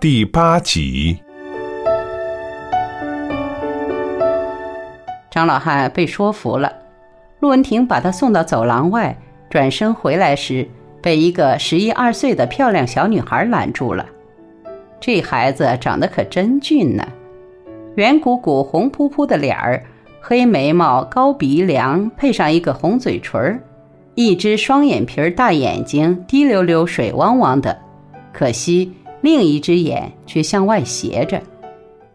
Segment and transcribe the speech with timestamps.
[0.00, 1.18] 第八集。
[5.30, 6.72] 张老汉被说服了，
[7.40, 9.14] 陆文婷把他送到走廊外，
[9.50, 10.66] 转身回来时，
[11.02, 14.06] 被一个十一二岁的漂亮小女孩拦住了。
[14.98, 17.06] 这孩子长得可真俊呢，
[17.96, 19.84] 圆鼓鼓、红扑扑的脸儿，
[20.22, 23.60] 黑眉毛、高鼻梁，配上一个红嘴唇儿，
[24.14, 27.78] 一只双眼皮儿大眼睛，滴溜溜、水汪汪的。
[28.32, 31.42] 可惜另一只眼却向外斜着。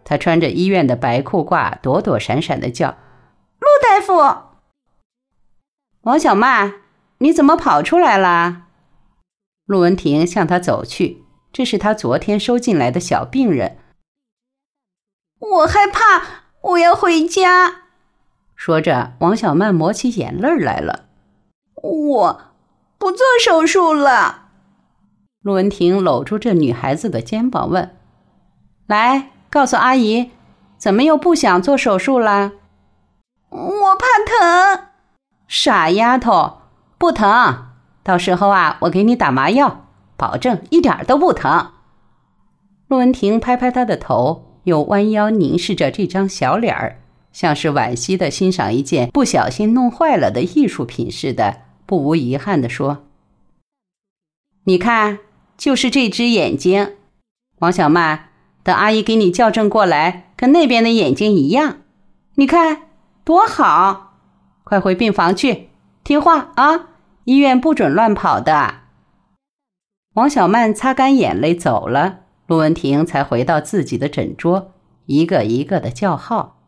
[0.03, 2.95] 他穿着医院的白裤褂，躲躲闪闪的叫。
[3.59, 4.57] 陆大夫，
[6.01, 6.73] 王小曼，
[7.17, 8.67] 你怎么跑出来啦？
[9.65, 13.79] 陆文婷向他走去，这是他昨天收进来的小病人。
[15.39, 17.81] 我害怕，我要回家。
[18.55, 21.05] 说着，王小曼抹起眼泪来了。
[21.81, 22.41] 我
[22.99, 24.44] 不做手术了。
[25.45, 27.95] 陆文婷搂住这女孩子的肩膀问
[28.87, 30.31] ：“来，告诉阿姨，
[30.75, 32.53] 怎么又不想做手术了？”
[33.53, 34.87] 我怕疼，
[35.47, 36.61] 傻丫头，
[36.97, 37.67] 不疼。
[38.01, 39.85] 到时候啊，我给你打麻药，
[40.17, 41.73] 保证一点都不疼。
[42.87, 46.97] 陆文婷拍拍她的头，又弯腰凝视着这张小脸儿，
[47.31, 53.03] 像是惋惜的欣赏一件不小心弄坏了的艺术品似的，不无遗憾的说
[54.65, 55.19] ：“你看，
[55.57, 56.95] 就是这只眼睛，
[57.59, 58.29] 王小曼，
[58.63, 61.77] 等阿姨给你校正过来，跟那边的眼睛一样。
[62.35, 62.83] 你看。”
[63.25, 64.19] 多好！
[64.63, 65.69] 快回病房去，
[66.03, 66.89] 听话啊！
[67.23, 68.81] 医院不准乱跑的。
[70.13, 74.73] 王小曼擦干眼泪走了，陆文婷才回到自己的诊桌，
[75.07, 76.61] 一个一个的叫号。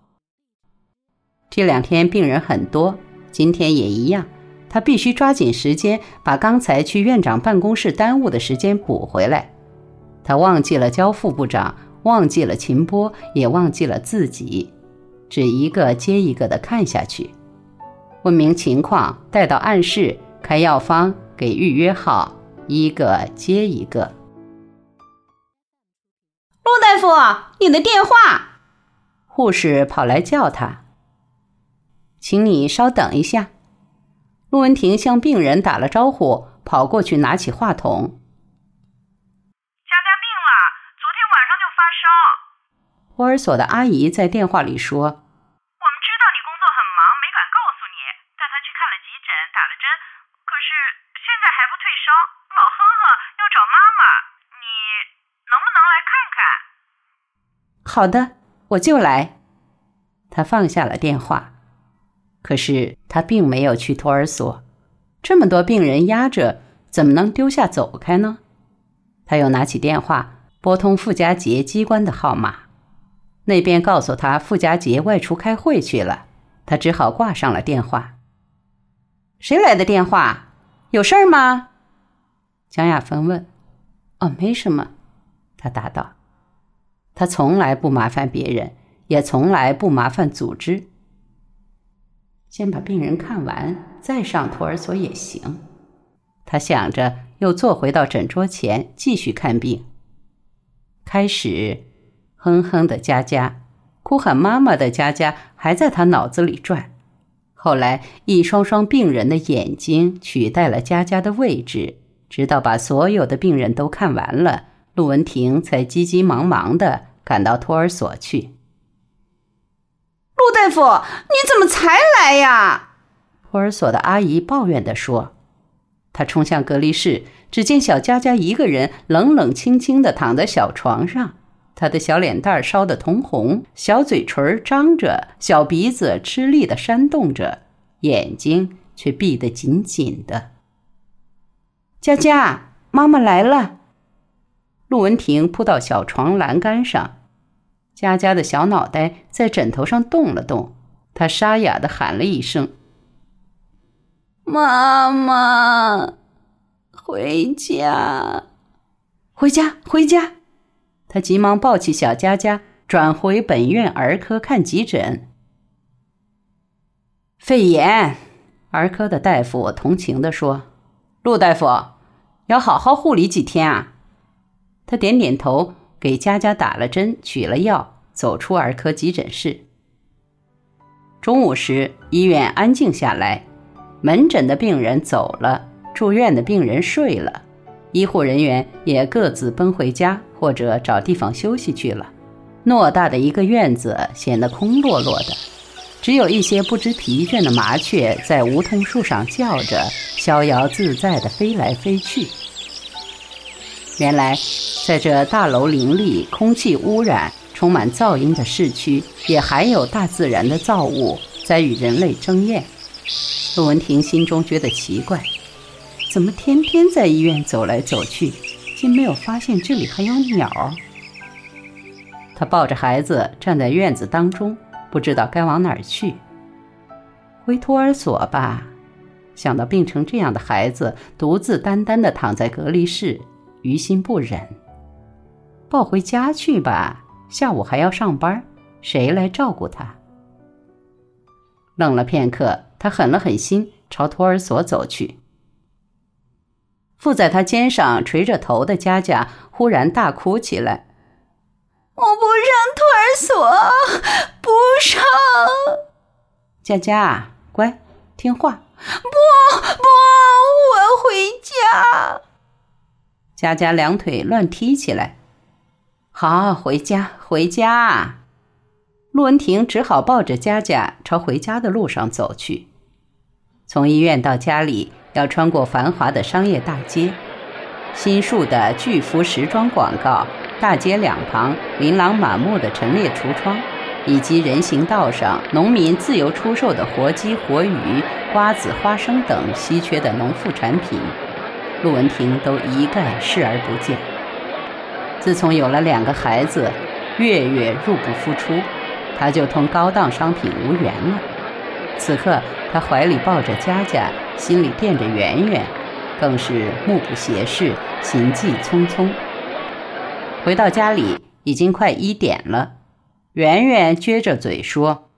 [1.51, 2.97] 这两天病人很多，
[3.31, 4.25] 今天也一样，
[4.69, 9.53] 他必须抓紧时间把刚才去院长办公室耽误的时间补回来。
[10.23, 14.73] 他忘记了焦副部长，忘记了秦波，也忘记了自己。
[15.29, 17.29] 只一个接一个的看下去，
[18.23, 22.33] 问明情况，带到暗室开药方，给预约号，
[22.67, 24.13] 一个接一个。
[26.63, 27.07] 陆大夫，
[27.59, 28.09] 你的电话。
[29.25, 30.85] 护士跑来叫他，
[32.19, 33.49] 请你稍等一下。
[34.49, 38.23] 陆文婷向病人打了招呼，跑过去拿起话筒。
[39.83, 40.51] 佳佳病了，
[40.95, 42.03] 昨天晚上就发烧
[43.11, 47.99] 托儿所的阿姨在电话里说：“我们知道你工作很忙，没敢告诉你。
[48.39, 49.83] 带他去看了急诊，打了针，
[50.47, 50.69] 可是
[51.19, 52.15] 现在还不退烧，
[52.55, 53.03] 老哼哼，
[53.35, 54.01] 要找妈妈。
[54.63, 54.65] 你
[55.51, 56.39] 能不能来看看
[57.83, 58.39] ？”“好的，
[58.71, 59.43] 我就来。”
[60.31, 61.56] 他放下了电话。
[62.47, 64.63] 可是他并没有去托儿所，
[65.21, 68.37] 这么多病人压着，怎么能丢下走开呢？
[69.25, 72.59] 他又拿起电话，拨通傅家杰机关的号码。
[73.43, 76.27] 那边告诉他，傅家杰外出开会去了，
[76.65, 78.15] 他只好挂上了电话。
[79.39, 80.53] 谁来的电话？
[80.91, 81.71] 有事儿吗？
[82.69, 83.45] 江亚芬问。
[84.19, 84.91] 哦，没什么，
[85.57, 86.13] 他答道。
[87.13, 88.71] 他从来不麻烦别人，
[89.07, 90.87] 也从来不麻烦组织。
[92.49, 95.59] 先把病人看完，再上托儿所也行。
[96.45, 99.85] 他想着，又坐回到诊桌前，继续看病。
[101.05, 101.83] 开始。
[102.35, 103.63] 哼哼的佳佳，
[104.03, 106.91] 哭喊妈妈的佳佳还在他脑子里转。
[107.53, 111.95] 后来，一双双病人的眼睛取代了佳佳的位置，
[112.29, 118.51] 直到把所有的病人都看完了，陆文婷才急急忙忙的赶到托儿所去。
[120.37, 120.81] 陆大夫，
[121.29, 122.89] 你怎么才来呀？
[123.49, 125.33] 托儿所的阿姨抱怨的说。
[126.13, 131.33] 她冲向隔离室，只见小佳佳一个人冷冷清清的躺在小床上。
[131.75, 137.59] 他的小脸蛋烧得通红，小嘴唇张着，小鼻子吃力地扇动着，
[137.99, 140.49] 眼睛却闭得紧紧的。
[142.01, 143.77] 佳佳，妈妈来了。
[144.87, 147.17] 陆文婷扑到小床栏杆上，
[147.97, 150.75] 佳佳的小脑袋在枕头上动了动，
[151.15, 152.73] 她沙哑的喊了一声
[154.45, 156.13] ：“妈妈，
[156.91, 158.43] 回家，
[159.33, 160.33] 回家，回家。”
[161.09, 165.27] 他急忙抱起小佳佳，转回本院儿科看急诊。
[167.39, 168.15] 肺炎，
[168.69, 170.61] 儿科的大夫同情地说
[171.23, 171.65] ：“陆大夫，
[172.45, 173.93] 要好好护理几天啊。”
[174.85, 179.59] 他点点头，给佳佳打了针，取了药，走出儿科急诊室。
[181.21, 183.43] 中午时，医院安静下来，
[184.01, 187.41] 门诊的病人走了，住院的病人睡了，
[187.91, 190.21] 医护人员也各自奔回家。
[190.39, 192.05] 或者找地方休息去了。
[192.63, 195.35] 偌大的一个院子显得空落落的，
[195.99, 199.83] 只有一些不知疲倦的麻雀在梧桐树上叫着，
[200.15, 202.27] 逍遥自在地飞来飞去。
[203.99, 204.37] 原来，
[204.85, 212.63] 在这大楼林立、空气污染、充满噪音的市区，也还有大自然的造物在与人类争艳。
[213.55, 215.19] 陆文婷心中觉得奇怪，
[216.11, 218.31] 怎么天天在医院走来走去，
[218.75, 220.71] 竟没有发现这里还有鸟？
[222.35, 224.55] 她抱着孩子站在院子当中，
[224.91, 226.13] 不知道该往哪儿去。
[227.45, 228.67] 回托儿所吧，
[229.35, 233.19] 想到病成这样的孩子独自单单的躺在隔离室。
[233.67, 234.47] 于心不忍，
[235.69, 237.03] 抱回家去吧。
[237.27, 238.41] 下午还要上班，
[238.81, 239.97] 谁来照顾他？
[241.75, 245.19] 愣了片刻，他狠了狠心，朝托儿所走去。
[246.97, 250.87] 附在他肩上垂着头的佳佳忽然大哭起来
[251.95, 253.51] ：“我不上托儿所，
[254.41, 254.49] 不
[254.79, 255.03] 上！”
[256.63, 257.81] 佳佳，乖，
[258.15, 258.61] 听话。
[259.03, 259.09] 不
[259.77, 259.83] 不，
[260.71, 262.21] 我回家。
[263.37, 265.15] 佳佳两腿乱踢起来，
[266.09, 268.15] 好，回家，回家。
[269.11, 272.65] 陆文婷只好抱着佳佳朝回家的路上走去。
[273.67, 277.13] 从医院到家里，要穿过繁华的商业大街，
[277.93, 280.25] 新树的巨幅时装广告，
[280.59, 283.55] 大街两旁琳琅满目的陈列橱窗，
[284.07, 288.01] 以及人行道上农民自由出售的活鸡、活鱼、
[288.33, 290.99] 瓜子、花生等稀缺的农副产品。
[291.83, 293.97] 陆文婷都一概视而不见。
[295.19, 296.71] 自从有了两个孩子，
[297.17, 298.53] 月月入不敷出，
[299.19, 301.19] 她就同高档商品无缘了。
[301.97, 302.41] 此刻，
[302.71, 305.65] 她怀里抱着佳佳，心里惦着圆圆，
[306.19, 309.09] 更是目不斜视，行迹匆匆。
[310.45, 312.73] 回到家里，已经快一点了。
[313.33, 315.09] 圆圆撅着嘴说：“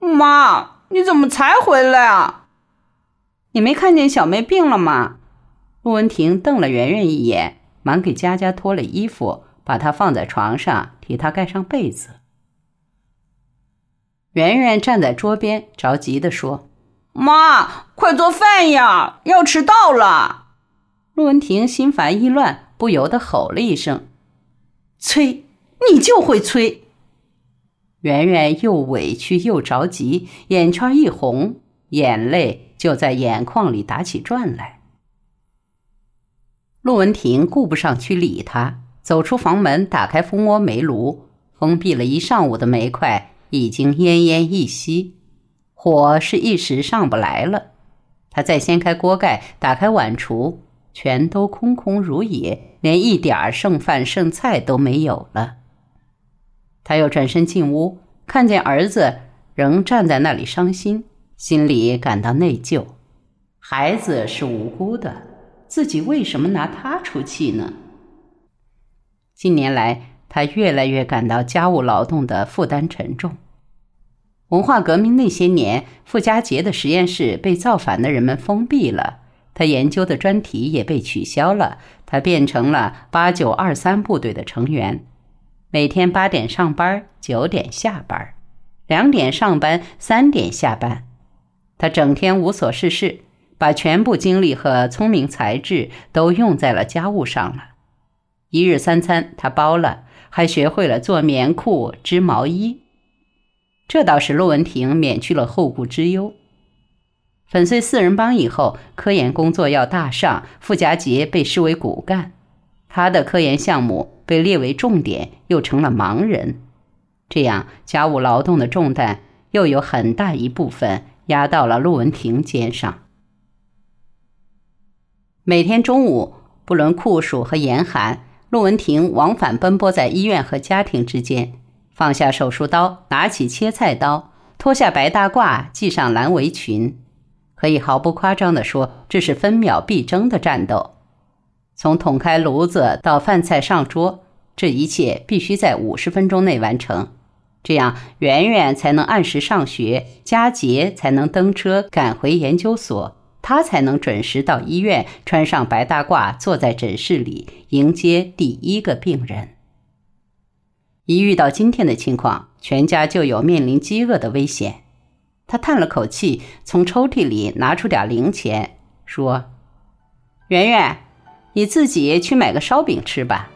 [0.00, 2.46] 妈，你怎么才回来啊？
[3.52, 5.16] 你没看见小妹病了吗？”
[5.84, 12.08] 陆文婷瞪了圆圆一眼，忙给佳佳脱了衣服，把她放在床上，替她盖上被子。
[14.32, 16.70] 圆圆站在桌边，着急地说
[17.12, 20.46] ：“妈，快做饭呀，要迟到了！”
[21.12, 24.08] 陆文婷心烦意乱，不由得吼了一声
[24.98, 25.44] ：“催，
[25.92, 26.84] 你就会催！”
[28.00, 31.56] 圆圆又委屈又着急，眼圈一红，
[31.90, 34.80] 眼泪就在眼眶里打起转来。
[36.84, 41.24] 陆文婷顾不上去理他，走出房门，打开蜂窝煤炉，
[41.58, 45.14] 封闭了一上午的煤块已经奄奄一息，
[45.72, 47.68] 火是一时上不来了。
[48.30, 50.56] 他再掀开锅盖，打开碗橱，
[50.92, 55.54] 全都空空如也，连一点儿剩饭剩菜都没有了。
[56.84, 57.96] 他又转身进屋，
[58.26, 59.20] 看见儿子
[59.54, 61.04] 仍站在那里伤心，
[61.38, 62.84] 心里感到内疚。
[63.58, 65.14] 孩子是无辜的。
[65.74, 67.72] 自己为什么拿他出气呢？
[69.34, 73.36] 近年来，他越来越感到家务劳动的负担沉重。
[74.50, 79.18] 文化革命那些年，傅家杰的实验室被造反的人们封闭了，
[79.52, 85.04] 他研究的专题也被取消了，他变成了八九二三部队的成员，
[85.70, 88.34] 每天八点上班，九点下班，
[88.86, 91.02] 两点上班，三点下班，
[91.76, 93.23] 他整天无所事事。
[93.58, 97.70] 把全部精力和聪明才智都用在了家务上了。
[98.50, 102.82] 一日三餐他包了，还学会了做棉裤、织毛衣，
[103.88, 106.34] 这倒使陆文婷免去了后顾之忧。
[107.46, 112.32] 粉碎四人帮以后，科研工作要大上，傅家杰被视为骨干，
[112.88, 116.60] 他的科研项目被列为重点，又成了盲人。
[117.28, 119.20] 这样，家务劳动的重担
[119.50, 123.03] 又有很大一部分压到了陆文婷肩上。
[125.46, 126.32] 每天中午，
[126.64, 131.52] 不论酷暑和严寒，陆文婷往返奔波在医院和家庭之间，
[131.94, 136.98] 放下手术刀，拿起切菜刀，脱下白大褂，系上蓝围裙，
[137.54, 140.92] 可以毫不夸张地说，这是分秒必争的战斗。
[141.76, 144.20] 从捅开炉子到饭菜上桌，
[144.56, 147.08] 这一切必须在五十分钟内完成，
[147.62, 153.14] 这样圆圆才能按时上学，佳杰才能登车赶回研究所。
[153.46, 159.50] 他才能准时到医院，穿上白大褂，坐在诊室里迎接第一个病人。
[161.04, 164.76] 一遇到今天的情况，全家就有面临饥饿的危险。
[165.46, 169.52] 他叹了口气，从抽屉里拿出点零钱，说
[170.48, 170.96] ：“圆圆，
[171.52, 173.50] 你自己去买个烧饼吃吧。”